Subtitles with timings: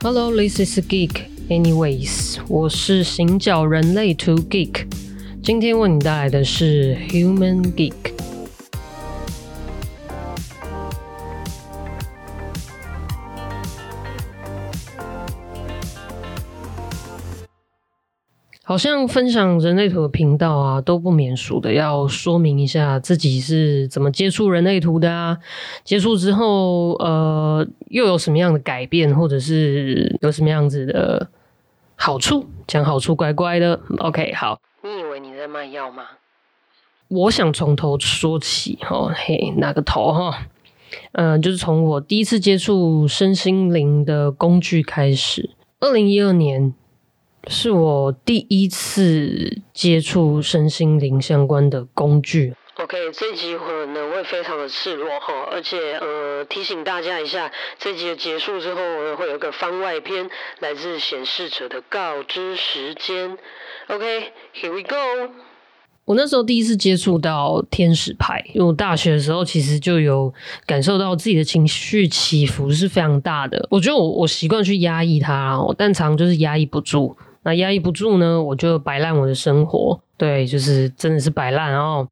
[0.00, 1.24] Hello, this is Geek.
[1.48, 4.86] Anyways，我是行脚人类 To Geek。
[5.42, 8.17] 今天为你带来的是 Human Geek。
[18.79, 25.37] 像分享人类图的频道啊，都不免俗的要说明一下自己是怎么接触人类图的啊。
[25.83, 31.29] 接触之后，呃，又有什么样的改变，或者是有什么样子的
[31.95, 32.45] 好处？
[32.65, 33.79] 讲好处，乖乖的。
[33.97, 34.59] OK，好。
[34.81, 36.03] 你以为你在卖药吗？
[37.09, 40.47] 我想从头说起哈，嘿，哪个头哈？
[41.11, 45.49] 嗯，就是从我第一次接触身心灵的工具开始，
[45.81, 46.73] 二零一二年。
[47.51, 52.53] 是我第一次接触身心灵相关的工具。
[52.75, 58.79] OK，这集可能会非常的赤裸哈，而且呃提醒大家一下，这集的结束之后
[59.17, 63.37] 会有个番外篇，来自显示者的告知时间。
[63.87, 65.33] OK，Here we go。
[66.05, 70.33] 我那时候第一次接触到天使牌，因为我大学的时候其实就有
[70.65, 73.67] 感受到自己的情绪起伏是非常大的。
[73.69, 77.17] 我觉得我我习惯去压抑它，但常就是压抑不住。
[77.43, 82.07] 那压抑不住呢，我就摆烂我的生活，对，就是真的是摆烂哦。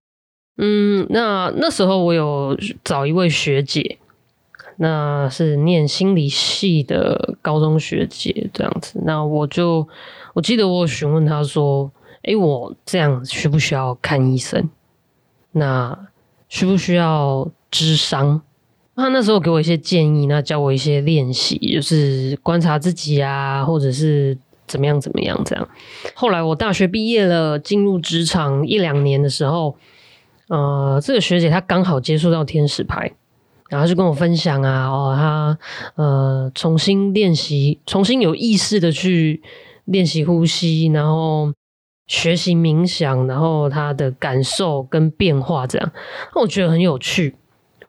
[0.57, 3.99] 嗯，那那时候我有找一位学姐，
[4.77, 9.01] 那是念心理系的高中学姐这样子。
[9.05, 9.87] 那我就
[10.33, 11.91] 我记得我询问她说
[12.23, 14.69] ：“诶，我这样需不需要看医生？
[15.51, 16.07] 那
[16.47, 18.41] 需不需要智商？”
[18.95, 24.37] 她那时候给我一些建议，那教我一些练习，就是观察自己啊，或者是。
[24.67, 24.99] 怎么样？
[24.99, 25.41] 怎么样？
[25.45, 25.67] 这样。
[26.13, 29.77] 后来我大学毕业了，进入职场一两年的时候，
[30.49, 33.11] 呃，这个学姐她刚好接触到天使牌，
[33.69, 35.57] 然后就跟我分享啊，哦，她
[35.95, 39.41] 呃重新练习，重新有意识的去
[39.85, 41.51] 练习呼吸，然后
[42.07, 45.91] 学习冥想，然后她的感受跟变化这样，
[46.33, 47.35] 那我觉得很有趣，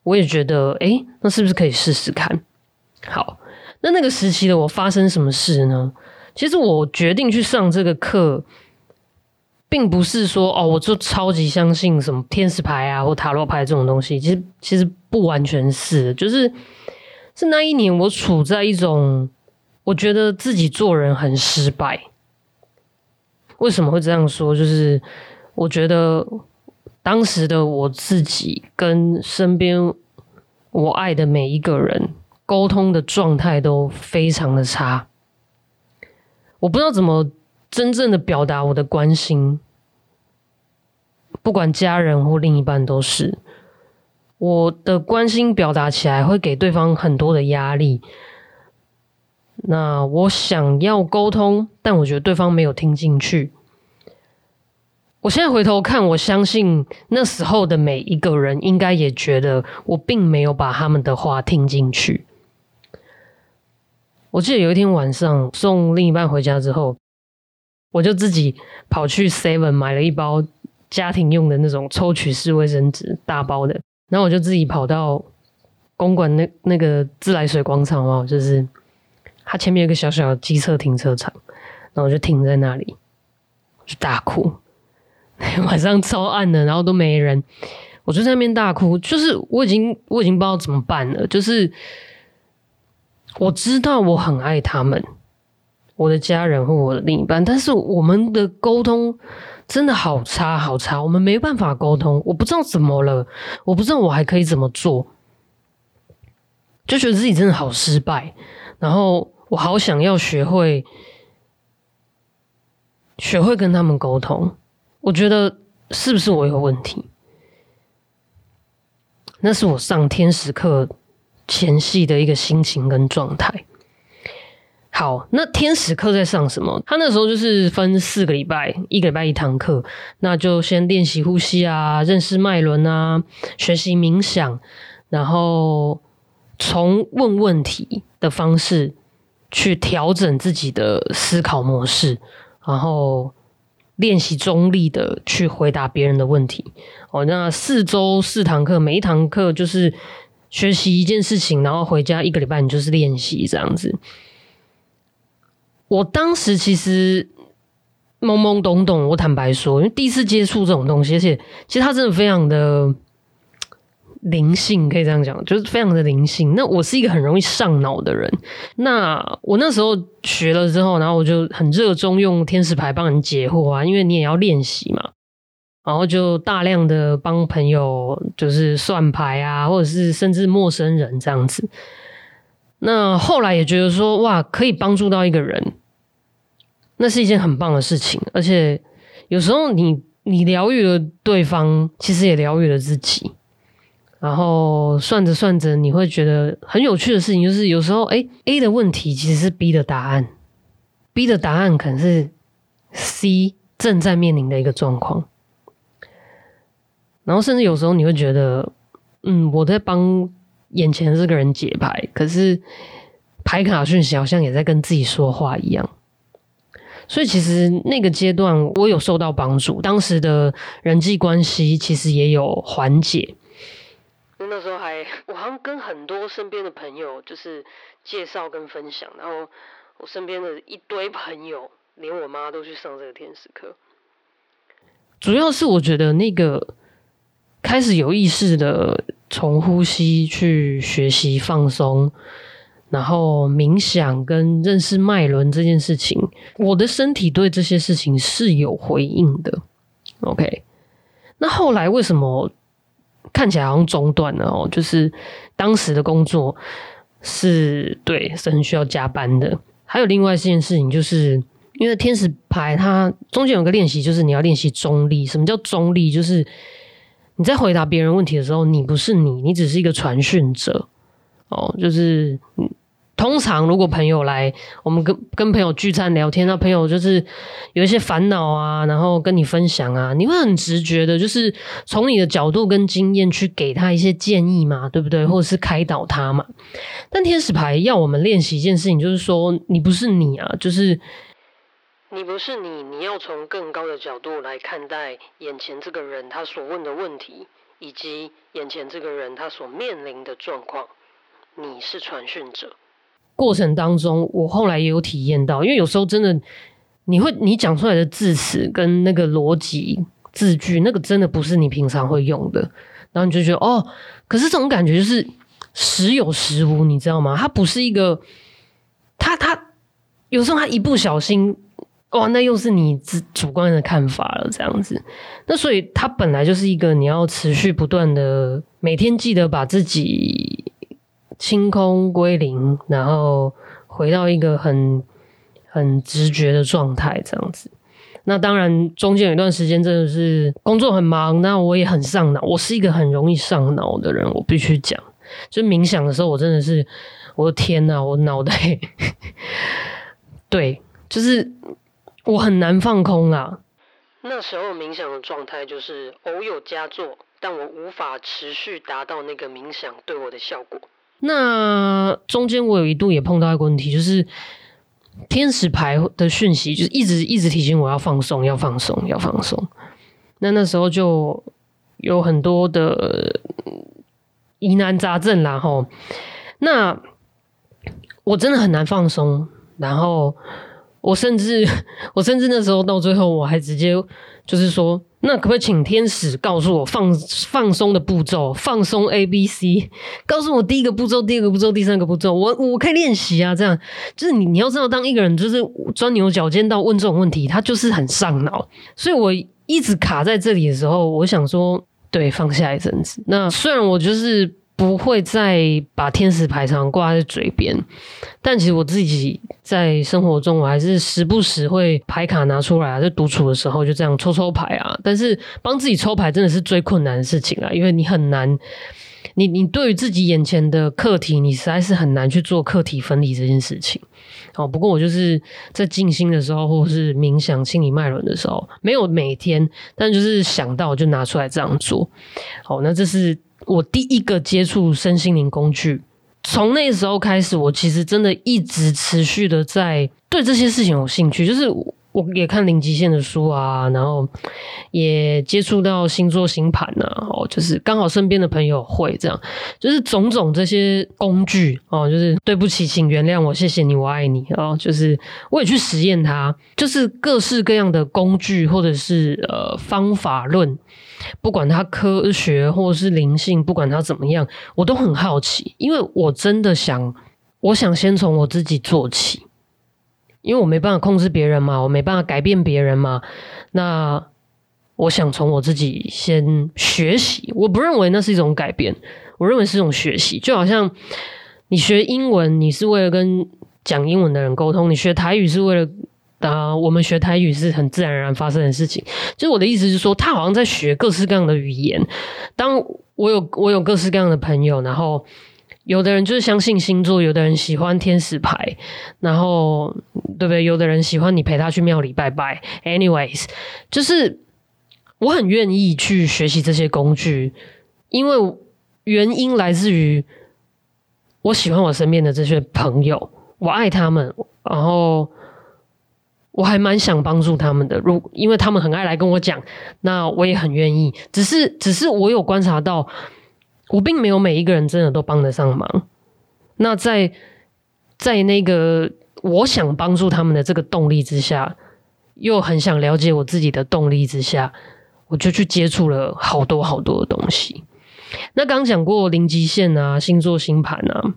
[0.03, 2.43] 我也觉得，哎，那是不是可以试试看？
[3.06, 3.38] 好，
[3.81, 5.93] 那那个时期的我发生什么事呢？
[6.38, 8.44] 其实我决定去上这个课，
[9.69, 14.21] 并不是说哦，我就超级相信什么天使牌啊或塔罗牌这种东西。
[14.21, 16.53] 其实其实不完全是，就是
[17.34, 19.28] 是那一年我处在一种
[19.82, 22.00] 我觉得自己做人很失败。
[23.56, 24.55] 为什么会这样说？
[24.55, 25.03] 就是
[25.56, 26.25] 我觉得
[27.03, 29.93] 当时的我自己跟身边
[30.70, 32.10] 我爱的每一个人
[32.47, 35.08] 沟通的状态都非常的差。
[36.61, 37.31] 我不知道怎么
[37.71, 39.61] 真正的表达我的关心，
[41.43, 43.39] 不管家人或另一半都是
[44.39, 48.01] 我的关心表达起来会给对方很多的压力。
[49.57, 53.53] 那我想要沟通，但我觉得对方没有听进去。
[55.21, 62.25] 我现在回头看，我相信那时候的每一个人应该也觉得我并没有把他们的话听进去。
[64.31, 66.94] 我记得有一天晚上送另一半回家之后，
[67.91, 68.55] 我就自己
[68.91, 70.44] 跑去 Seven 买了一包
[70.91, 73.81] 家庭用的那种抽取式卫生纸，大包的。
[74.11, 75.25] 然后我就自己跑到
[75.97, 78.67] 公馆那那个自来水广场嘛，就是
[79.44, 81.33] 它前面有个小小的机车停车场，
[81.94, 82.97] 然后我就停在那里，
[83.87, 84.53] 就大哭。
[85.65, 87.43] 晚上超暗的，然后都没人，
[88.05, 88.99] 我就在那边大哭。
[88.99, 91.72] 就是我已经我已经不知道怎么办了，就是。
[93.38, 95.03] 我知道我很爱他们，
[95.97, 99.19] 我的家人和我的另一半，但是我们的沟通
[99.66, 102.21] 真的好差好差，我们没办法沟通。
[102.25, 103.26] 我不知道怎么了，
[103.65, 105.06] 我不知道我还可以怎么做，
[106.87, 108.34] 就觉得自己真的好失败。
[108.78, 110.84] 然后我好想要学会
[113.19, 114.56] 学会跟他们沟通。
[115.00, 115.59] 我觉得
[115.91, 117.05] 是不是我有问题？
[119.41, 120.88] 那是我上天使课。
[121.49, 123.65] 前戏的一个心情跟状态。
[124.91, 126.83] 好，那天使课在上什么？
[126.85, 129.85] 他那时候就是分四个礼拜，一个礼拜一堂课，
[130.19, 133.23] 那就先练习呼吸啊，认识脉轮啊，
[133.56, 134.59] 学习冥想，
[135.09, 136.00] 然后
[136.59, 138.94] 从问问题的方式
[139.53, 142.19] 去调整自己的思考模式，
[142.67, 143.33] 然后
[143.94, 146.73] 练习中立的去回答别人的问题。
[147.12, 149.94] 哦，那四周四堂课，每一堂课就是。
[150.50, 153.95] 学习一件事情，然后回家一个礼拜，你就是练习这样子。
[155.89, 157.29] 我当时其实
[158.21, 162.95] 懵懵懂懂，我坦白说，因为第一次接触这种东西，而且其实它真的非常的
[164.21, 166.55] 灵性，可以这样讲，就是非常的灵性。
[166.55, 168.31] 那我是一个很容易上脑的人。
[168.77, 175.12] 那我那时候学了之后，然后我就很热衷用天使牌帮人解惑啊，因为你也要练习嘛。
[175.88, 181.67] 然后就大量的帮朋友就是算牌啊，或者是甚至陌生人这样子。
[182.81, 185.73] 那后来也觉得说，哇，可以帮助到一个人，
[186.99, 188.20] 那是一件很棒的事情。
[188.35, 188.79] 而且
[189.29, 193.32] 有时候你你疗愈了对方，其实也疗愈了自己。
[194.20, 200.29] 然后算着算着，你会觉得很有趣的事情，就是有时候，哎，A 的问题其实是 B 的答案
[201.14, 202.29] ，B 的答案可能是
[202.93, 205.25] C 正在面临的一个状况。
[207.29, 208.73] 然后甚至有时候你会觉得，
[209.23, 210.33] 嗯，我在帮
[210.71, 212.59] 眼前这个人解牌，可是
[213.45, 215.91] 牌卡讯息好像也在跟自己说话一样。
[217.07, 223.35] 所以其实那个阶段我有受到帮助，当时的人际关系其实也有缓解。
[224.39, 227.63] 那时候还，我好像跟很多身边的朋友就是
[228.05, 229.47] 介绍跟分享，然后
[229.99, 233.77] 我身边的一堆朋友，连我妈都去上这个天使课。
[235.21, 236.75] 主要是我觉得那个
[237.62, 242.10] 开始有意识的从呼吸去学习放松，
[242.90, 246.20] 然后冥想跟认识脉轮这件事情，
[246.58, 249.62] 我的身体对这些事情是有回应的。
[250.20, 250.62] OK，
[251.38, 252.50] 那后来为什么？
[253.31, 255.12] 看起来好像中断了哦，就是
[255.55, 256.56] 当时的工作
[257.20, 259.56] 是对是很需要加班的。
[259.84, 261.40] 还有另外一件事情，就是
[261.75, 265.26] 因为天使牌它中间有个练习，就是你要练习中立。
[265.26, 266.10] 什么叫中立？
[266.10, 266.44] 就是
[267.38, 270.88] 你在回答别人问题的时候，你不是你，你只是一个传讯者
[271.49, 272.38] 哦，就是
[273.17, 274.52] 通常，如果朋友来，
[274.82, 277.25] 我们跟跟朋友聚餐聊天，那朋友就是
[277.73, 281.52] 有一些烦恼啊，然后跟你分享啊，你会很直觉的，就是
[281.85, 285.26] 从你的角度跟经验去给他一些建议嘛，对不对？
[285.26, 286.44] 或者是开导他嘛。
[287.11, 291.00] 但天使牌要我们练习一件事情，就是说你不是你啊，就是
[292.10, 297.46] 你不是你，你要从更高的角度来看待眼前这个人他所问的问题，
[297.78, 300.87] 以及眼前这个人他所面临的状况。
[301.55, 302.75] 你是传讯者。
[303.37, 306.40] 过程当中，我后来也有体验到，因为有时候真的，
[307.05, 312.60] 你会你讲出来的字词跟那个逻辑字句，那个真的不是你平常会用的，
[313.12, 313.87] 然后你就觉得哦，
[314.26, 315.28] 可是这种感觉就是
[315.75, 317.37] 时有时无，你知道吗？
[317.37, 318.22] 它不是一个，
[319.19, 319.72] 他他
[320.31, 321.56] 有时候他一不小心，
[322.10, 325.02] 哇，那又是你主主观的看法了，这样子。
[325.46, 330.64] 那所以它本来就是一个你要持续不断的，每天记得把自己。
[331.38, 333.55] 清空归零，然后
[333.87, 335.00] 回到一个很
[335.69, 337.70] 很直觉的状态，这样子。
[338.25, 342.40] 那当然，中间有一段时间真的是工作很忙，那我也很上脑。
[342.40, 345.00] 我是一个很容易上脑的人，我必须讲。
[345.49, 346.84] 就冥想的时候，我真的是，
[347.37, 348.52] 我的天呐，我脑袋，
[350.50, 351.49] 对，就是
[352.29, 353.61] 我很难放空啊。
[354.21, 360.79] 那时候冥想的状态就是偶有佳作，但我无法持续达到那个冥想对我的效果。
[361.21, 364.27] 那中间我有一度也碰到一个问题，就是
[365.31, 369.67] 天使牌的讯息，就是一直一直提醒我要放松，要放松，要放松。
[370.41, 371.43] 那那时候就
[371.97, 373.41] 有很多的
[374.58, 375.87] 疑难杂症啦，吼。
[376.58, 377.01] 那
[378.25, 380.37] 我真的很难放松，然后
[381.00, 381.67] 我甚至
[382.14, 383.94] 我甚至那时候到最后，我还直接
[384.46, 385.00] 就是说。
[385.20, 387.12] 那可不可以请天使告诉我放
[387.48, 388.52] 放松的步骤？
[388.55, 389.90] 放松 A B C，
[390.26, 392.32] 告诉我第一个步骤、第二个步骤、第三个步骤。
[392.32, 393.76] 我我可以练习啊，这样
[394.14, 395.58] 就是你你要知道，当一个人就是
[395.93, 398.69] 钻牛角尖到问这种问题，他就是很上脑。
[398.94, 399.32] 所以我
[399.67, 403.20] 一直卡在这里的时候，我想说，对，放下一阵子。
[403.26, 404.55] 那虽然我就是。
[404.79, 407.77] 不会再把天使牌常挂在嘴边，
[408.41, 414.97] 但其实我自己在生活中，我还是时不时会牌卡拿出来啊，在独处的时候就这样抽抽牌啊。
[415.03, 418.56] 但是帮自己抽牌真的是最困难的事情啊，因为你很难，
[419.35, 424.01] 你你对于自己眼前的课题，你实在是很难去做课题分离这件事情。
[424.55, 425.43] 哦，不过我就是
[425.73, 432.08] 在静心的时候，或者是冥想清理脉轮的时候，没有每天，但就是想到就拿出来这样做。
[432.63, 433.37] 好，那这是。
[433.69, 436.03] 我第一个接触身心灵工具，
[436.43, 441.46] 从那时候开始，我其实真的一直持续的在对这些事情有兴趣。
[441.46, 441.69] 就是
[442.13, 444.27] 我也看零极限的书啊，然后
[444.91, 449.41] 也接触到星座星盘呐，哦，就是刚好身边的朋友会这样，
[449.79, 455.17] 就是种种这些工具哦，就是对不起，请原谅我，谢谢你，我爱你哦，就是
[455.51, 460.77] 我也去实验它，就是各式各样的工具或者是呃方法论，
[461.41, 467.15] 不管它科学或是灵性，不管它怎么样，我都很好奇，因为我真的想，
[467.60, 469.43] 我想先从我自己做起。
[470.41, 473.20] 因为我没办法控制别人嘛，我没办法改变别人嘛。
[473.72, 474.25] 那
[474.96, 477.53] 我想从我自己先学习。
[477.55, 478.94] 我不认为那是一种改变，
[479.37, 480.39] 我认为是一种学习。
[480.39, 480.91] 就好像
[481.67, 483.46] 你学英文，你是为了跟
[483.84, 485.87] 讲英文的人沟通；你学台语是为了
[486.39, 489.05] 啊，我们学台语是很自然而然发生的事情。
[489.37, 492.07] 就是我的意思是说，他好像在学各式各样的语言。
[492.57, 495.25] 当我有我有各式各样的朋友，然后。
[495.85, 498.77] 有的人就是相信星座，有的人喜欢天使牌，
[499.21, 499.97] 然后
[500.39, 500.63] 对不对？
[500.63, 502.61] 有的人喜欢你陪他去庙里拜拜。
[502.85, 503.47] Anyways，
[503.91, 504.39] 就是
[505.17, 507.55] 我很愿意去学习这些工具，
[508.11, 508.37] 因为
[509.05, 510.23] 原因来自于
[511.41, 515.31] 我喜欢我身边的这些朋友，我爱他们，然后
[516.59, 518.00] 我还蛮想帮助他们的。
[518.00, 519.62] 如因为他们很爱来跟我讲，
[520.00, 521.14] 那我也很愿意。
[521.31, 523.07] 只是，只是我有观察到。
[523.90, 526.03] 我并没有每一个人真的都帮得上忙。
[526.77, 527.33] 那在
[528.18, 531.77] 在那个我想帮助他们的这个动力之下，
[532.35, 534.72] 又很想了解我自己的动力之下，
[535.29, 537.85] 我就去接触了好多好多的东西。
[538.55, 541.35] 那刚讲过零极限啊，星座星盘啊，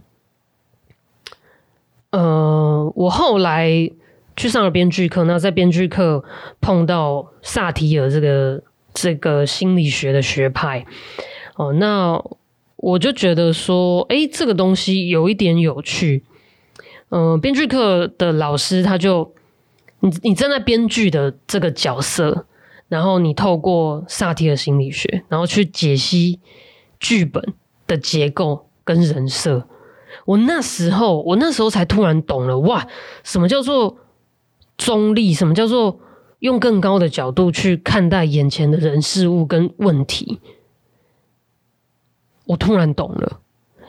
[2.10, 3.92] 呃，我后来
[4.36, 6.24] 去上了编剧课，那在编剧课
[6.60, 10.86] 碰到萨提尔这个这个心理学的学派，
[11.56, 12.24] 哦，那。
[12.84, 16.24] 我就觉得说，哎，这个东西有一点有趣。
[17.10, 19.36] 嗯，编剧课的老师他就，
[20.00, 22.48] 你你站在编剧的这个角色，
[22.88, 26.40] 然后你透过萨提尔心理学，然后去解析
[27.00, 27.54] 剧本
[27.86, 29.68] 的结构跟人设。
[30.26, 32.88] 我那时候，我那时候才突然懂了，哇，
[33.24, 33.96] 什么叫做
[34.82, 35.32] 中立？
[35.32, 36.00] 什么叫做
[36.40, 40.40] 用更高的角度去看待眼前的人事物跟问题？
[42.48, 43.42] 我突然懂了，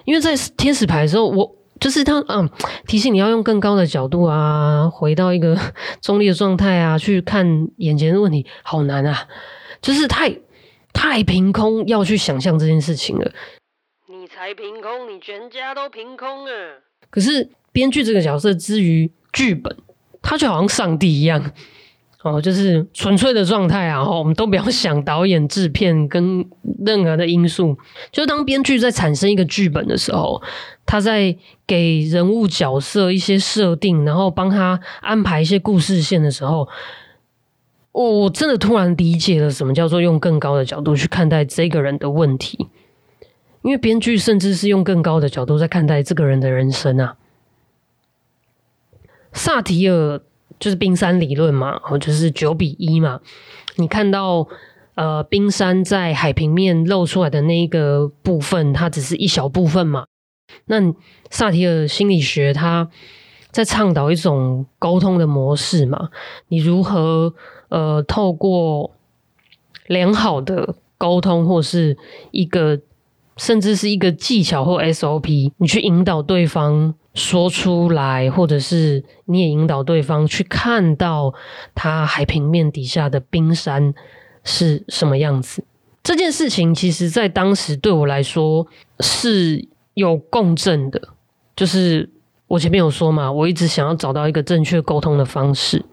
[0.04, 2.48] 因为在天使牌的时候，我就是他嗯
[2.86, 5.58] 提醒你要用更高的角度啊，回到一个
[6.02, 9.26] 中立的状态啊，去看眼前的问题，好难啊，
[9.80, 10.38] 就是太
[10.92, 13.32] 太凭空要去想象这件事情了。
[14.08, 16.52] 你才凭空，你全家都凭空啊！
[17.08, 19.74] 可是编剧这个角色之于剧本，
[20.22, 21.52] 他就好像上帝一样。
[22.22, 24.08] 哦，就是纯粹的状态啊！
[24.08, 26.48] 我们都不要想导演、制片跟
[26.86, 27.76] 任何的因素。
[28.12, 30.40] 就当编剧在产生一个剧本的时候，
[30.86, 31.36] 他在
[31.66, 36.68] 给人物角色一些设定，然后帮他安排一些故事线的时候，
[37.90, 42.68] 我真的突然理解了什么叫做用更高的角度去看待这个人的问题。
[43.62, 47.16] 因为编剧甚至是用更高的角度在看待这个人的人生啊。
[49.32, 50.20] 萨提尔。
[50.60, 53.18] 就是冰山理论嘛，哦，就是九比一嘛。
[53.78, 54.46] 你看到
[54.94, 60.04] 呃，冰山在海平面露出来的那一个部分，它只是一小部分嘛。
[60.66, 60.76] 那
[61.30, 62.88] 萨提尔心理学，它
[63.50, 66.10] 在倡导一种沟通的模式嘛。
[66.46, 67.34] 你如何
[67.68, 68.92] 呃，透过
[69.88, 71.96] 良好的沟通，或是
[72.30, 72.78] 一个
[73.36, 76.94] 甚至是一个技巧或 SOP，你去引导对方。
[77.14, 81.34] 说出来，或者是你也引导对方去看到
[81.74, 83.94] 他海平面底下的冰山
[84.44, 85.64] 是什么样子。
[86.02, 88.66] 这件事情其实，在当时对我来说
[89.00, 91.08] 是有共振的。
[91.54, 92.10] 就是
[92.46, 95.84] 我前面有说嘛，我一直想要找到一个正确沟通的方式。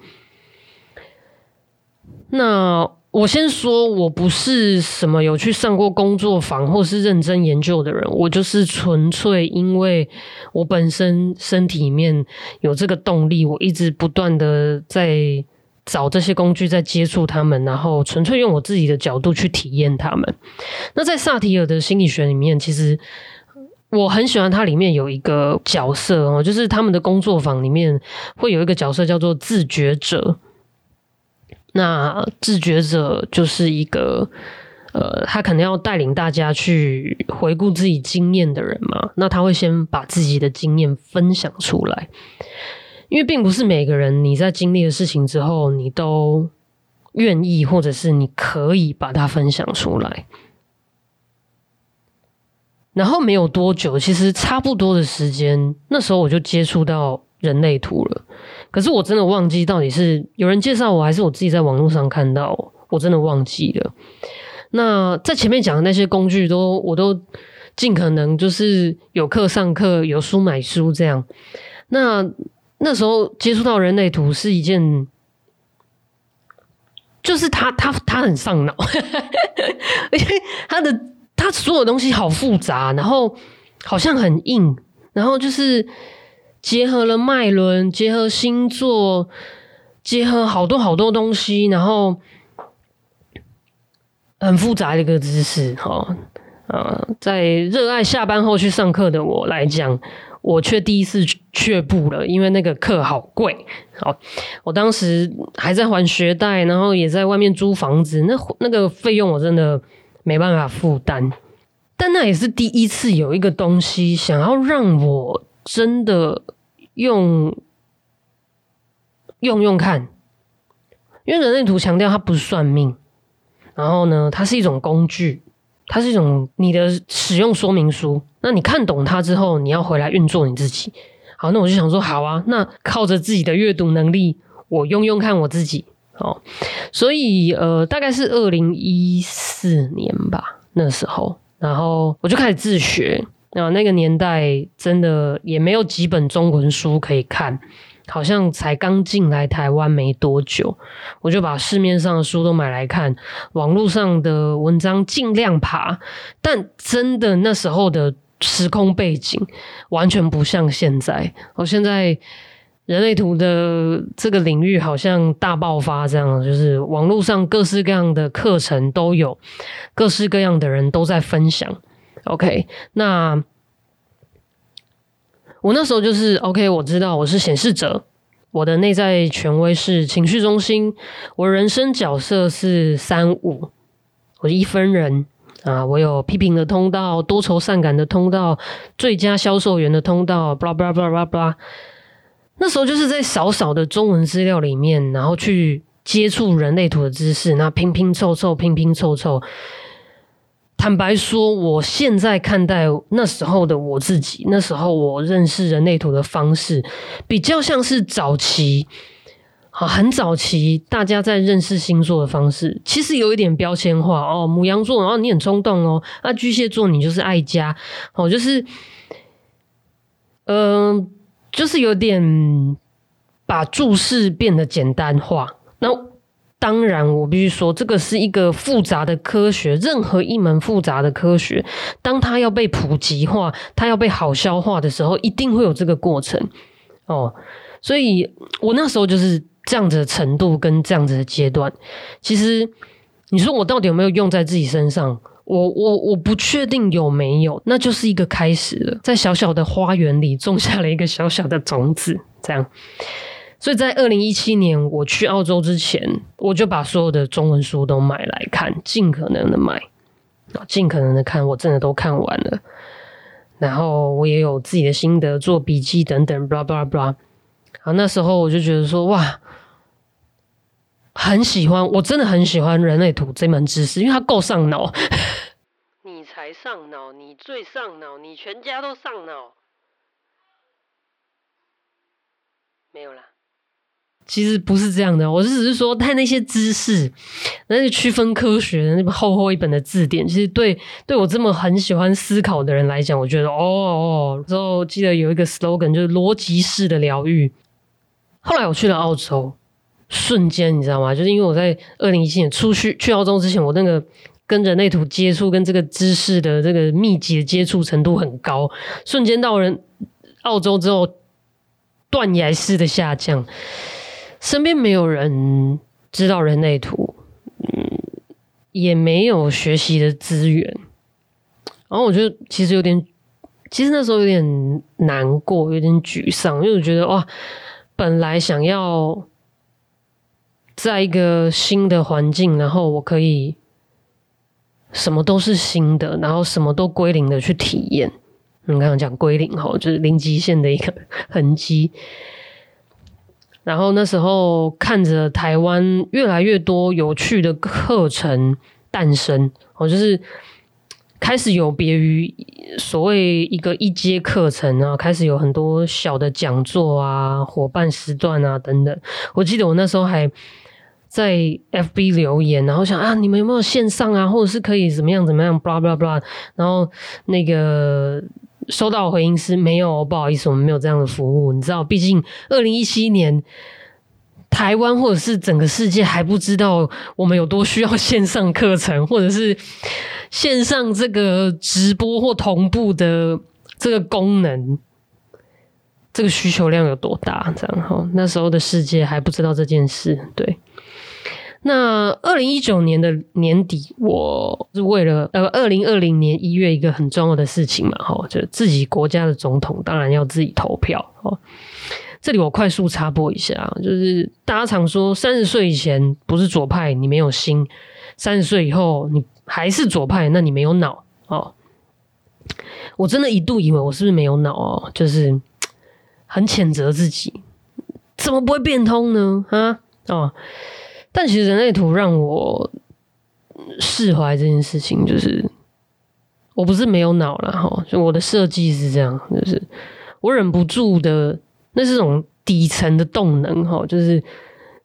[2.30, 2.99] 那。
[3.12, 10.08] 我先说，我不是什么有去上过工作坊或是认真研究的人，我就是纯粹因为
[10.54, 12.24] 我本身身体里面
[12.62, 15.44] 有这个动力，我一直不断的在
[15.88, 20.36] 找这些工具，在接触他们，然后纯粹用我自己的角度去体验他们。
[20.94, 23.00] 那在萨提尔的心理学里面，其实
[23.90, 28.00] 我很喜欢它里面有一个角色哦，就是他们的工作坊里面
[28.38, 30.38] 会有一个角色叫做自觉者。
[31.74, 34.30] 那自觉者就是一个，
[34.94, 39.12] 呃，他可能要带领大家去回顾自己经验的人嘛。
[39.16, 42.10] 那他会先把自己的经验分享出来，
[43.10, 46.50] 因为并不是每个人你在经历的事情之后，你都
[47.14, 50.26] 愿意或者是你可以把它分享出来。
[52.94, 58.26] 然后没有多久，其实差不多的时间，那时候我就接触到人类图了。
[58.72, 63.94] 可是我真的忘记到底是有人介绍我，还是我自己在网络上看到，我真的忘记了。
[64.72, 67.20] 那在前面讲的那些工具，都我都
[67.76, 71.24] 尽可能就是有课上课，有书买书这样。
[71.88, 72.24] 那
[72.78, 75.08] 那时候接触到人类图是一件，
[77.24, 78.76] 就是他他他很上脑，
[80.12, 80.26] 而且
[80.68, 81.02] 他的
[81.36, 83.36] 他所有东西好复杂，然后
[83.84, 84.78] 好像很硬，
[85.14, 85.88] 然后就是
[86.62, 89.30] 结合了脉轮，结合星座，
[90.04, 92.18] 结合好多好多东西，然后。
[94.42, 96.16] 很复杂的一个知识，哈，
[96.68, 100.00] 呃，在热爱下班后去上课的我来讲，
[100.42, 103.66] 我却第一次却步了，因为那个课好贵。
[104.00, 104.18] 好，
[104.64, 109.82] 我当时还在还学贷，然后也在外面租房子，那那个费用我真的
[110.24, 111.34] 没办法负担。
[111.98, 116.42] 但那也是第一次有一个东西想要让我真的
[116.96, 117.56] 用
[119.42, 120.08] 用用看，
[121.26, 122.96] 因为人类图强调它不是算命。
[123.76, 125.44] 然后呢，它是一种工具，
[125.86, 128.20] 它是一种你的使用说明书。
[128.42, 130.92] 那你看懂它之后，你要回来运作你自己。
[131.38, 134.38] 好，那我就想说，好啊，那靠着自己的阅读能力，
[134.70, 135.86] 我用用看我自己。
[136.18, 136.42] 哦，
[136.92, 143.24] 所以呃，大概是二零一四年吧，那时候，然后我就开始自学。
[143.54, 147.60] 那那个年代真的也没有几本中文书可以看。
[148.12, 150.76] 好像才刚进来台湾没多久，
[151.22, 153.16] 我就把市面上的书都买来看，
[153.52, 156.00] 网络上的文章尽量爬，
[156.42, 159.40] 但真的那时候的时空背景
[159.90, 161.32] 完全不像现在。
[161.54, 162.18] 我现在
[162.88, 169.38] 人类图的这个领域好像大爆发，这样就是网络上各式各样的课程都有，
[169.94, 171.80] 各式各样的人都在分享。
[172.30, 173.44] OK，那。
[175.62, 178.06] 我那时候就是 OK，我知道我是显示者，
[178.52, 180.96] 我的内在权威是情绪中心，
[181.36, 183.70] 我人生角色是三五，
[184.40, 185.26] 我一分人
[185.64, 188.58] 啊，我有批评的通道、多愁善感的通道、
[188.98, 191.54] 最佳销售员的通道，blah blah blah blah blah。
[192.60, 199.42] 那时候就是在少少的中文资料里面，然后去接触人类图的知识，那拼拼凑凑，拼拼凑凑。
[200.80, 206.82] 坦白说，我现在看待那时候的我自己，那时候我认识人类图的方式，
[207.28, 208.88] 比较像是早期，
[209.72, 214.48] 啊，很早期大家在认识星座的方式，其实有一点标签化哦。
[214.48, 217.76] 母羊座，然后你很冲动哦，那巨蟹座你就是爱家
[218.14, 218.64] 哦，就是，
[220.46, 221.12] 嗯，
[221.52, 222.78] 就是有点
[223.46, 226.09] 把注释变得简单化，那。
[226.60, 229.76] 当然，我必须说，这个是一个复杂的科学。
[229.76, 231.64] 任何一门复杂的科学，
[232.02, 236.50] 当它要被普及化，它要被好消化的时候，一定会有这个过程
[237.06, 237.34] 哦。
[237.82, 241.72] 所以我那时候就是这样子的程度跟这样子的阶段。
[242.20, 242.70] 其实
[243.30, 245.22] 你说我到底有没有用在自己身上？
[245.46, 252.64] 我我我不确定有没有，那就是一个开始了，在小小的花园里种下了一个小小的种子，这样。
[253.60, 259.90] 所以在二零一七年我去澳洲之前，我就把所有的中文书都买来看，尽可能的买
[260.54, 262.60] 啊，尽可能的看，我真的都看完了。
[263.58, 267.14] 然后我也有自己的心得，做笔记等等，blah blah blah。
[267.82, 269.42] 好，那时候我就觉得说，哇，
[271.14, 274.90] 很喜欢，我真的很喜欢人类图这门知识，因为它够上脑。
[276.04, 279.54] 你才上脑，你最上脑，你全家都上脑。
[282.94, 283.24] 没有啦。
[284.30, 287.12] 其实不是这样的，我只是说，他那些知识，
[287.66, 294.46] 那些区分科学的那本厚厚一本的字典，其实对对我这么很喜欢思考的人来讲，我觉得哦哦。
[294.48, 297.52] 之后记得有一个 slogan，就是逻辑式的疗愈。
[298.42, 299.52] 后来我去了澳洲，
[300.10, 301.16] 瞬间你知道吗？
[301.16, 304.04] 就是因为我在二零一七年出去去澳洲之前，我那个
[304.46, 308.70] 跟人类图接触跟这个知识的这个密集的接触程度很高，
[309.08, 309.82] 瞬间到人
[310.44, 311.08] 澳洲之后，
[312.12, 313.44] 断崖式的下降。
[314.40, 315.80] 身边没有人
[316.12, 317.16] 知道人类图，
[317.58, 318.00] 嗯，
[318.72, 320.76] 也没有学习的资源，
[321.88, 323.06] 然后我就其实有点，
[323.70, 327.28] 其实那时候有点难过，有点沮丧，因为我觉得哇，
[327.96, 329.28] 本来想要
[330.76, 333.56] 在一个新的环境，然后我可以
[334.94, 338.12] 什么都是新的，然后什么都归零的去体验。
[338.66, 340.94] 你刚刚讲归零哈，就是零极限的一个
[341.28, 341.92] 痕迹。
[343.70, 348.58] 然后那时候看着台湾越来越多有趣的课程
[348.90, 350.20] 诞生，我就是
[351.20, 352.34] 开始有别于
[352.80, 359.00] 所谓一个一阶课程啊，开始有很多小的讲座啊、伙伴时段啊等等。
[359.36, 360.28] 我记得我那时候还
[361.08, 361.36] 在
[361.72, 366.20] FB 留言，然后想啊，你们有没有线上啊，或者是可以怎么样怎么样，blah blah blah。
[366.56, 366.90] 然后
[367.26, 368.20] 那个
[368.70, 371.52] 收到回应是没有，不好意思，我们没有这样的服务。
[371.54, 373.44] 你知道，毕竟二零一七年。
[374.52, 379.56] 台湾或者是整个世界还不知道我们有多需要线上课程，或者是
[380.32, 383.40] 线上这个直播或同步的
[383.78, 384.80] 这个功能，
[386.12, 387.54] 这个需求量有多大？
[387.56, 390.20] 这样哈，那时候的世界还不知道这件事。
[390.36, 390.58] 对，
[391.62, 401.38] 那二零一九年的年底，我是为了呃，二零二零年一月一个很重要的事情嘛，哈，就自己国家的总统当然要自己投票哦。
[402.22, 407.66] 这里我快速插播一下，就是大家常说三十岁以前不是左派，你没有心；
[408.18, 411.54] 三十岁以后你还是左派，那你没有脑哦。
[412.98, 415.40] 我真的一度以为我是不是没有脑哦，就是
[416.26, 417.42] 很谴责自己，
[418.18, 419.46] 怎么不会变通呢？
[419.50, 420.34] 啊哦，
[421.20, 422.72] 但其实人类图让我
[423.82, 425.44] 释怀这件事情，就是
[426.56, 429.62] 我不是没有脑了哈，就我的设计是这样，就是
[430.22, 431.38] 我忍不住的。
[431.74, 434.24] 那是种底层的动能哈，就是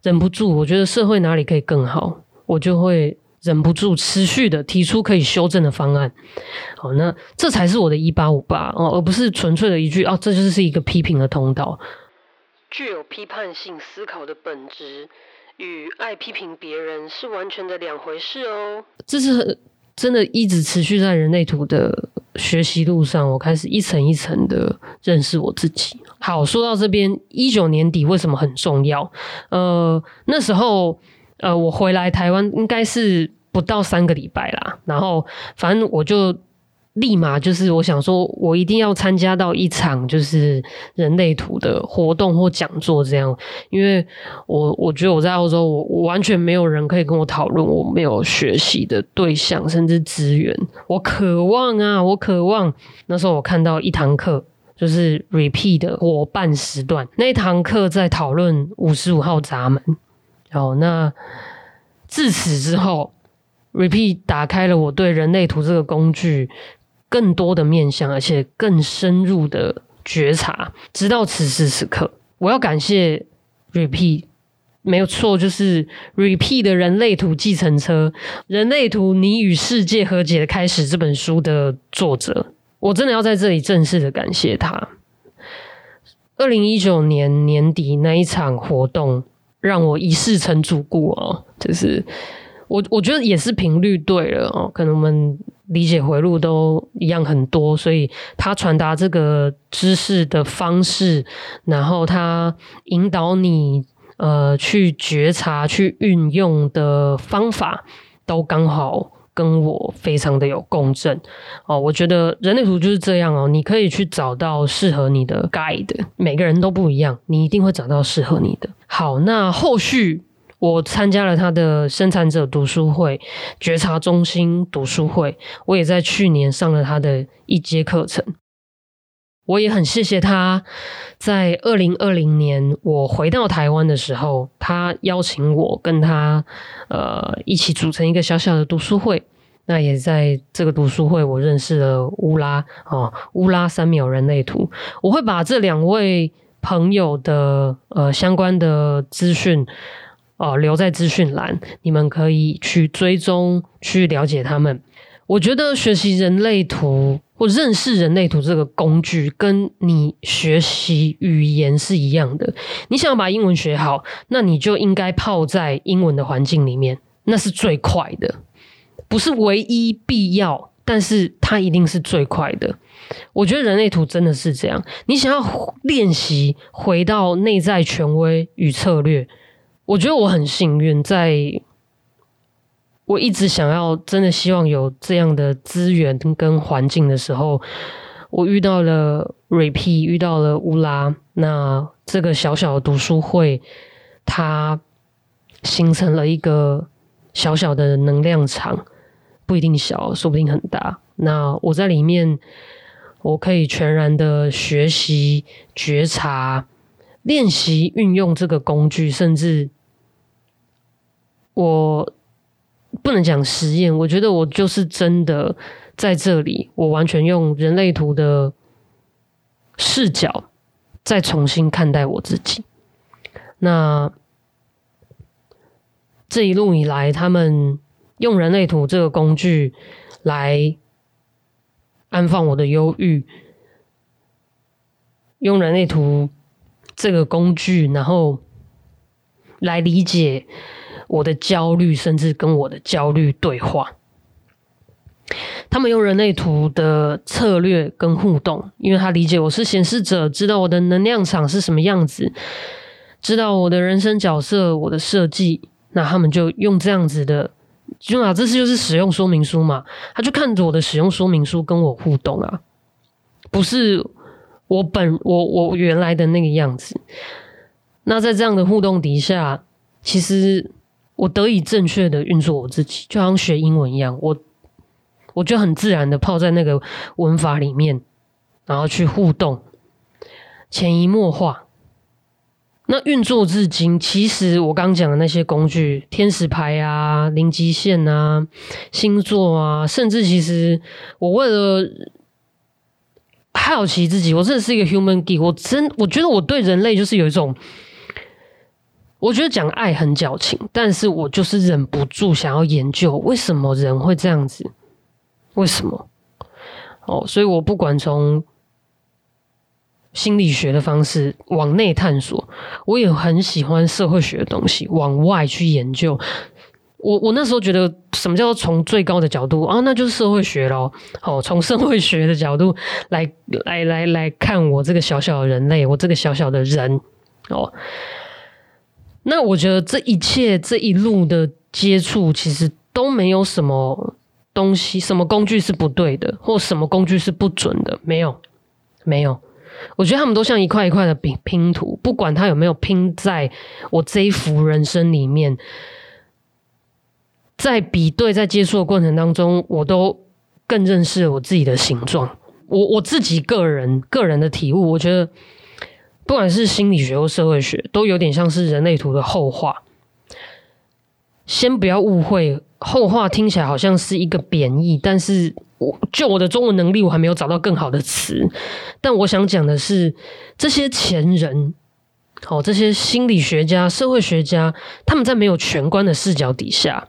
[0.03, 6.13] 忍不住，我觉得社会哪里可以更好，我就会忍不住持续的提出可以修正的方案。
[6.77, 11.79] 好，那这才是我的一八五八哦，而不是纯粹的一句哦，这就是一个批评的通道。
[12.71, 15.09] 具有批判性思考的本质
[15.59, 18.85] 与爱批评别人是完全的两回事哦。
[19.07, 19.59] 这是
[19.97, 25.97] 真的，一直持续在人类图的学习路上，我开始一层一层的认识我自己。
[26.19, 29.11] 好，说到这边，一九年底为什么很重要？
[29.51, 30.99] 呃，那时候，
[31.39, 34.79] 呃，我回来台湾应该是不到三个礼拜啦。
[34.85, 36.37] 然后，反正我就
[36.95, 40.63] 立马就是我想说，我一定要参加到一场就是
[40.95, 43.37] 人类图的活动或讲座这样，
[43.71, 44.05] 因为
[44.47, 52.73] 我我觉得我在澳洲，我完全没有人可以跟我讨论，我没有学习的对象甚至资源，我渴望啊，我渴望。
[53.07, 54.45] 那时候我看到一堂课。
[54.77, 59.81] 就是 repeat 的伙伴时段那一堂课在讨论五十五号闸门，
[60.51, 61.13] 好，那
[62.09, 63.13] 自此之后
[63.73, 66.51] ，repeat 打开了我对人类图这个工具
[67.15, 70.73] 更多的面向，而且更深入的觉察。
[70.93, 73.25] 直到此时此刻，我要感谢
[73.73, 74.25] repeat，
[74.83, 78.13] 没有错，就是 repeat 的人类图继承车，
[78.49, 82.53] 《人类图：你与世界和解的开始》这本书的作者。
[82.81, 84.89] 我真的要在这里正式的感谢他。
[86.37, 89.23] 二零一九年年底那一场活动，
[89.61, 91.45] 让我一世成主顾哦。
[91.61, 92.05] 就是
[92.75, 101.25] 我我觉得也是频率对了哦，可能我们理解回路都一样很多，所以他传达这个知识的方式，
[101.65, 102.55] 然后他
[102.87, 103.85] 引导你
[104.17, 107.85] 呃去觉察、去运用的方法，
[108.27, 109.13] 都刚好。
[109.37, 111.21] 跟我非常的有共振
[111.67, 118.71] 哦，我觉得人类图就是这样哦，你可以去找到适合你的 guide，每个人都不一样，你一定会找到适合你的。
[118.87, 120.23] 好，那后续
[120.65, 123.21] 我参加了他的生产者读书会、
[123.61, 128.25] 觉察中心读书会，我也在去年上了他的一节课程。
[129.45, 130.65] 我也很谢谢他，
[131.19, 136.43] 在二零二零年我回到台湾的时候，他邀请我跟他
[136.89, 139.23] 呃一起组成一个小小的读书会。
[139.67, 144.71] 那也在这个读书会，我认识了乌拉哦，乌拉三秒人类图。
[145.03, 149.67] 我会把这两位朋友的呃相关的资讯
[150.37, 154.81] 哦留在资讯栏，你们可以去追踪去了解他们。
[155.27, 157.21] 我觉得学习人类图。
[157.37, 162.55] 或认识人类图这个工具，跟你学习语言是一样的。
[162.87, 168.37] 你想要把英文学好，那你就应该泡在英文的环境里面，那是最快的，
[169.09, 172.79] 不是唯一必要，但是它一定是最快的。
[173.33, 174.81] 我觉得人类图真的是这样。
[175.07, 179.27] 你想要练习回到内在权威与策略，
[179.87, 181.63] 我觉得我很幸运在。
[183.07, 187.61] 我一直想要，真的希望有这样的资源跟环境的时候，
[188.31, 193.61] 我遇到了 Repeat，遇到了乌拉，那这个小小的读书会，
[194.25, 194.81] 它
[195.63, 196.89] 形成了一个
[197.35, 198.87] 小小的能量场，
[199.45, 201.01] 不一定小，说不定很大。
[201.17, 202.39] 那我在里面，
[203.21, 205.45] 我可以全然的学习、
[205.75, 206.67] 觉察、
[207.25, 209.69] 练习、运用这个工具，甚至
[211.53, 212.13] 我。
[213.03, 215.57] 不能讲实验，我觉得我就是真的
[215.97, 218.53] 在这里，我完全用人类图的
[219.77, 220.45] 视角
[221.03, 222.65] 再重新看待我自己。
[223.59, 224.13] 那
[226.29, 227.81] 这一路以来，他们
[228.19, 229.75] 用人类图这个工具
[230.23, 230.77] 来
[232.11, 233.27] 安放我的忧郁，
[235.41, 236.31] 用人类图
[236.97, 238.39] 这个工具，然后
[239.61, 240.47] 来理解
[241.09, 243.93] 我的焦虑，甚至跟我的焦虑对话。
[245.71, 252.31] 他们用人类图的策略跟互动，因为他理解我是显示者，知道我的能量场是什么样子，
[253.21, 257.51] 知道我的人生角色、我的设计，那他们就用这样子的，
[257.99, 262.61] 就啊，这次就是使用说明书嘛，他就看着我的使用说明书跟我互动啊，
[263.51, 264.05] 不是
[264.77, 267.01] 我本我我原来的那个样子。
[268.05, 269.65] 那在这样的互动底下，
[270.03, 270.71] 其实
[271.17, 274.37] 我得以正确的运作我自己，就像学英文一样，我。
[275.35, 276.81] 我就很自然的泡在那个
[277.17, 278.01] 文法里面，
[278.67, 279.61] 然后去互动，
[280.71, 281.65] 潜移默化。
[282.87, 288.47] 那运作至今，其实我刚讲的那些工具，天使牌啊、零极限啊、
[288.93, 290.81] 星座啊，甚至其实
[291.19, 291.83] 我为了
[293.55, 295.41] 好奇自己，我真的是一个 human geek。
[295.41, 297.55] 我真我觉得我对人类就是有一种，
[299.19, 304.71] 我觉得讲爱很矫情，但是我就是忍不住想要研究为什么人会这样子。
[305.55, 306.09] 为什么？
[307.07, 308.45] 哦，所以我不管从
[310.13, 312.49] 心理学的方式往内探索，
[312.87, 316.19] 我也很喜欢社会学的东西往外去研究。
[317.05, 319.81] 我我那时候觉得，什么叫做从最高的角度啊？
[319.81, 320.91] 那就是社会学咯。
[321.23, 322.75] 哦，从社会学的角度
[323.11, 323.31] 来
[323.67, 327.01] 来来来看我这个小小的人类，我这个小小的人
[327.51, 327.73] 哦。
[329.25, 334.17] 那我觉得这一切这一路的接触，其实都没有什么。
[334.55, 337.99] 东西什么工具是不对的，或什么工具是不准的？
[338.05, 338.41] 没有，
[339.03, 339.37] 没有。
[339.97, 343.51] 我觉得他们都像一块一块的拼拼图，不管它有没有拼在
[343.91, 345.59] 我这一幅人生里面，
[347.57, 350.21] 在比对、在接触的过程当中，我都
[350.67, 352.39] 更认识我自己的形状。
[352.67, 355.29] 我我自己个人个人的体悟，我觉得
[356.27, 359.83] 不管是心理学或社会学，都有点像是人类图的后话。
[361.47, 362.61] 先不要误会。
[362.87, 368.47] 后话听起来好像是一个贬义，但是我就我的中文能力，我还没有找到更好的词。
[369.01, 370.15] 但我想讲的是，
[370.59, 371.73] 这些前人，
[372.43, 374.75] 好，这些心理学家、社会学家，
[375.07, 377.09] 他们在没有全观的视角底下，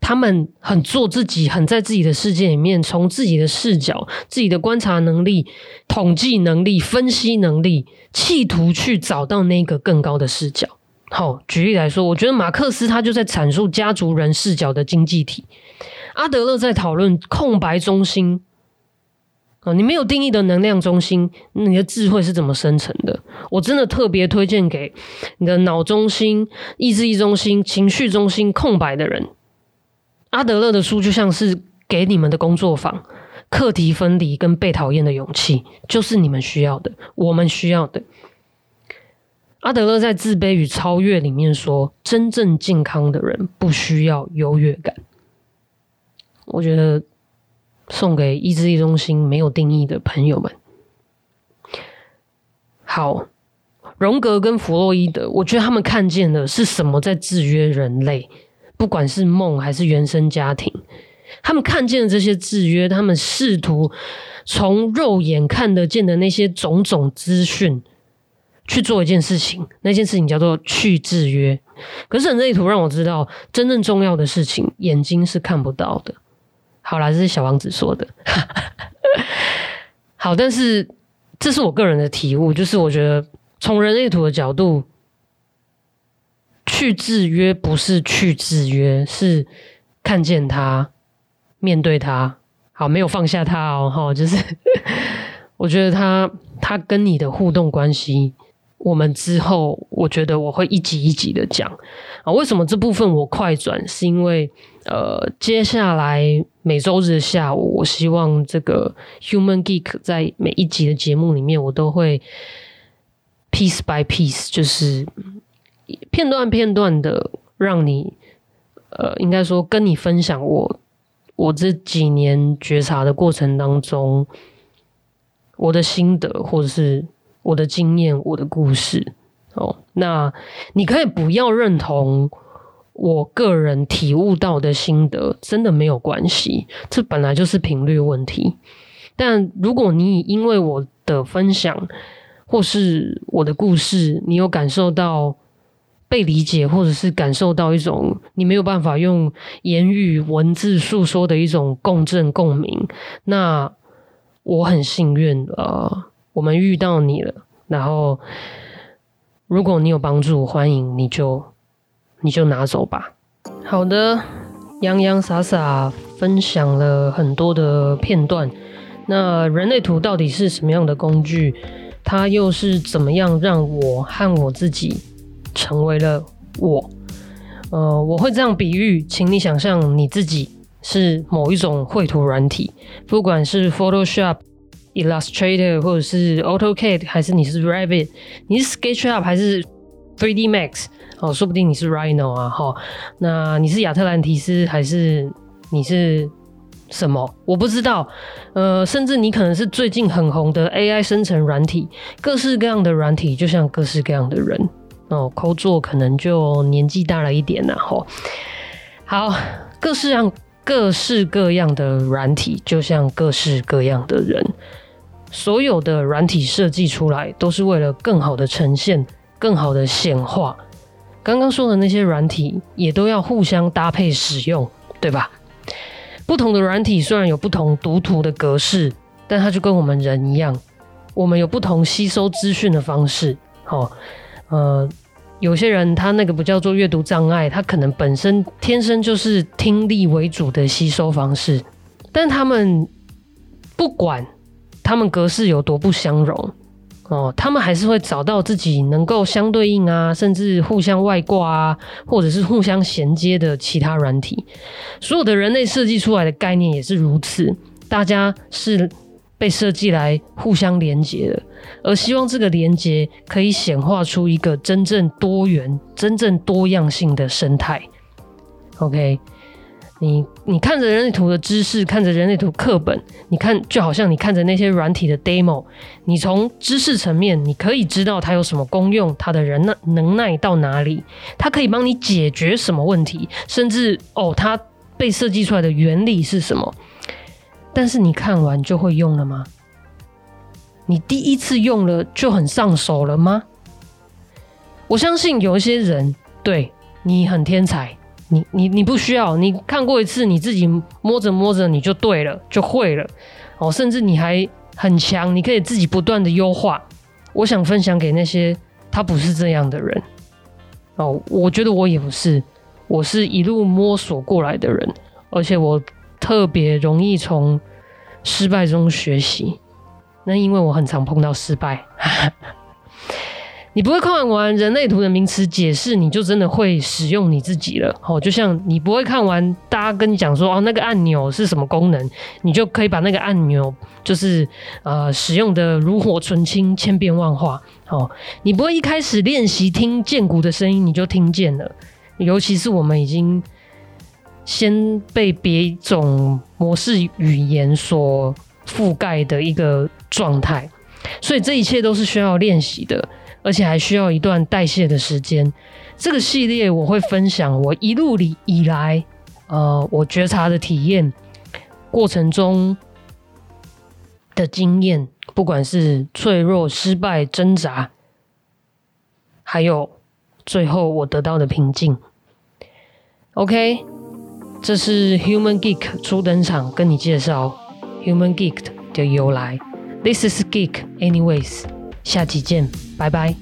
[0.00, 5.46] 他们很做自己，很在自己的世界里面，从自己的视角、自己的观察能力、
[5.86, 10.66] 统计能力、分析能力，企图去找到那个更高的视角。
[11.10, 15.44] 好，举例来说，我觉得马克思他就在阐述家族人视角的经济体，
[16.14, 18.40] 阿德勒在讨论空白中心。
[19.62, 23.20] 哦，你没有定义的能量中心，你的智慧是怎么生成的？
[23.50, 24.94] 我真的特别推荐给
[25.36, 29.28] 你的脑中心、意志力中心、情绪中心空白的人。
[30.30, 33.04] 阿德勒的书就像是给你们的工作坊，
[33.48, 38.02] 课题分离跟被讨厌的勇气，就是你们需要的，我们需要的。
[39.60, 44.94] 阿德勒在《自卑与超越》里面说：“真正健康的人不需要优越感。”
[46.46, 47.02] 我觉得
[47.88, 50.52] 送给意志力中心没有定义的朋友们。
[52.84, 53.26] 好，
[53.98, 58.30] 荣格跟弗洛伊德，我觉得他们看见的是什么在制约人类？
[58.80, 60.72] 不管是梦还是原生家庭，
[61.42, 63.92] 他们看见的这些制约，他们试图
[64.46, 67.82] 从肉眼看得见的那些种种资讯。
[68.66, 71.58] 去做一件事情，那件事情叫做去制约。
[72.08, 76.14] 可是人类图让我知道，真正重要的事情，眼睛是看不到的。
[76.80, 78.06] 好啦，这是小王子说的。
[80.14, 80.88] 好，但是
[81.40, 83.26] 这是我个人的体悟，就是我觉得
[83.58, 84.84] 从人类图的角度，
[86.80, 89.46] 去制约不是去制约，是
[90.02, 90.92] 看见他，
[91.58, 92.38] 面对他。
[92.72, 93.90] 好，没有放下他哦。
[93.94, 94.42] 哈，就是
[95.58, 98.32] 我觉得他他跟你的互动关系。
[98.78, 101.70] 我们之后，我觉得我会一集一集的讲
[102.24, 102.32] 啊。
[102.32, 103.86] 为什么这部分我快转？
[103.86, 104.50] 是因为
[104.86, 112.22] 呃，接下来每周日下午，我希望这个 Human Geek 在每一集的节目里面，我都会
[113.50, 115.06] piece by piece，就是
[116.10, 118.14] 片段片段的让你
[118.90, 120.80] 呃，应该说跟你分享我
[121.36, 124.26] 我这几年觉察的过程当中
[125.56, 127.06] 我的心得，或者是。
[127.42, 129.14] 我的经验，我的故事，
[129.54, 130.30] 哦，那
[130.74, 132.30] 你可以不要认同
[132.92, 136.66] 我个人体悟到的心得，真的没有关系。
[136.90, 138.58] 这本来就是频率问题。
[139.16, 141.88] 但如果你因为我的分享
[142.44, 145.34] 或是我的故事，你有感受到
[146.10, 152.88] 被理解，或者是感受到一种你没有办法用言语文字诉说的一种共振共鸣，
[153.22, 153.72] 那
[154.42, 157.32] 我很幸运，呃，我们遇到你了。
[157.68, 158.18] 然后，
[159.46, 161.44] 如果你有帮助，欢迎你就
[162.22, 163.12] 你就拿走吧。
[163.64, 164.20] 好的，
[164.80, 168.50] 洋洋洒洒分享了很多的片段。
[169.06, 171.54] 那人类图到底是什么样的工具？
[172.02, 175.00] 它又是怎么样让我和我自己
[175.54, 176.24] 成为了
[176.58, 176.90] 我？
[177.70, 180.48] 呃，我会这样比喻，请你想象你自己
[180.82, 182.72] 是某一种绘图软体，
[183.06, 184.36] 不管是 Photoshop。
[184.92, 188.08] Illustrator 或者是 AutoCAD，还是你是 Revit，
[188.48, 189.62] 你是 SketchUp 还是
[190.18, 190.86] 3D Max？
[191.20, 192.74] 哦，说不定你是 Rhino 啊，哈，
[193.18, 195.30] 那你是亚特兰提斯还是
[195.70, 196.28] 你是
[196.90, 197.32] 什么？
[197.44, 198.08] 我不知道。
[198.52, 201.88] 呃，甚至你可能是最近很红的 AI 生成软体，
[202.20, 204.68] 各式各样的软体，就像各式各样的人
[205.10, 205.30] 哦。
[205.34, 208.06] 抠作可能就年纪大了一点呐，哈。
[209.04, 209.34] 好，
[209.78, 210.32] 各式样
[210.64, 214.44] 各式各样的软体，就像各式各样的人。
[215.30, 219.06] 所有的软体设计出来，都是为了更好的呈现、
[219.38, 220.56] 更好的显化。
[221.22, 224.68] 刚刚说的那些软体，也都要互相搭配使用，
[225.00, 225.30] 对吧？
[226.26, 228.92] 不同的软体虽然有不同读图的格式，
[229.28, 230.58] 但它就跟我们人一样，
[231.14, 233.36] 我们有不同吸收资讯的方式。
[233.64, 233.92] 好，
[234.48, 234.88] 呃，
[235.40, 241.60] 有些人他那个不叫做阅读障碍，他可能本身天生就是听力为主的吸收方式，
[242.12, 242.86] 但他们
[243.76, 244.24] 不管。
[244.82, 246.50] 他们格式有多不相容
[247.08, 254.44] 哦，他们还是会找到自己能够相对应啊，甚至互相外挂啊，或者是互相衔接的其他软体。
[255.00, 257.54] 所有的人类设计出来的概念也是如此，
[257.88, 258.90] 大家是
[259.38, 261.42] 被设计来互相连接的，
[261.82, 267.82] 而希望这个连接可以显化出一个真正多元、真正多样性的生态。
[268.78, 269.18] OK。
[270.02, 275.62] 你你看着人类图的知识，看着人类图课本，你看就好像你看着那些软体的 demo，
[276.06, 281.04] 你从知识层面，你可以知道它有什么功用，它的人能能耐到哪里，
[281.36, 284.58] 它可以帮你解决什么问题，甚至哦，它
[284.96, 286.74] 被设计出来的原理是什么。
[287.74, 289.44] 但是你看完就会用了吗？
[290.90, 293.44] 你第一次用了就很上手了吗？
[294.88, 296.72] 我相信有一些人对
[297.04, 297.96] 你很天才。
[298.28, 300.66] 你你你不需要，你看过一次，你自己
[301.00, 303.06] 摸着摸着你就对了，就会了
[303.58, 303.70] 哦。
[303.70, 306.82] 甚至你还很强，你可以自己不断的优化。
[307.32, 308.56] 我想分享给那些
[308.90, 310.02] 他不是这样的人
[310.96, 311.22] 哦。
[311.28, 312.42] 我觉得我也不是，
[312.88, 314.92] 我是一路摸索过来的人，
[315.30, 315.80] 而且我
[316.18, 317.60] 特别容易从
[318.24, 319.59] 失败中学习。
[320.30, 321.84] 那因为我很常碰到失败。
[323.72, 327.92] 你不会看完人类图的名词解释，你就真的会使用你自己了。
[328.04, 332.10] 哦，就像你不会看完大家跟你讲说哦，那个按钮是什么功能，
[332.42, 333.72] 你就可以把那个按钮
[334.04, 334.46] 就是
[334.84, 337.60] 呃使用的炉火纯青、千变万化。
[337.88, 338.08] 哦，
[338.42, 341.70] 你不会一开始练习听剑骨的声音你就听见了，
[342.18, 343.40] 尤其是我们已经
[344.44, 348.34] 先被别一种模式语言所
[348.66, 350.70] 覆盖的一个状态，
[351.20, 353.08] 所以这一切都是需要练习的。
[353.42, 355.50] 而且还需要一段代谢的时间。
[355.96, 359.02] 这个系列我会分享我一路里以来，
[359.46, 361.10] 呃，我觉察的体验
[361.90, 362.76] 过程中
[364.34, 367.90] 的经验，不管是脆弱、失败、挣扎，
[369.42, 369.88] 还有
[370.44, 371.96] 最后我得到的平静。
[373.32, 373.82] OK，
[374.60, 377.56] 这是 Human Geek 初登场，跟你介绍
[378.03, 379.57] Human Geek 的由来。
[380.03, 381.63] This is Geek, anyways.
[382.03, 383.35] 下期见，拜拜。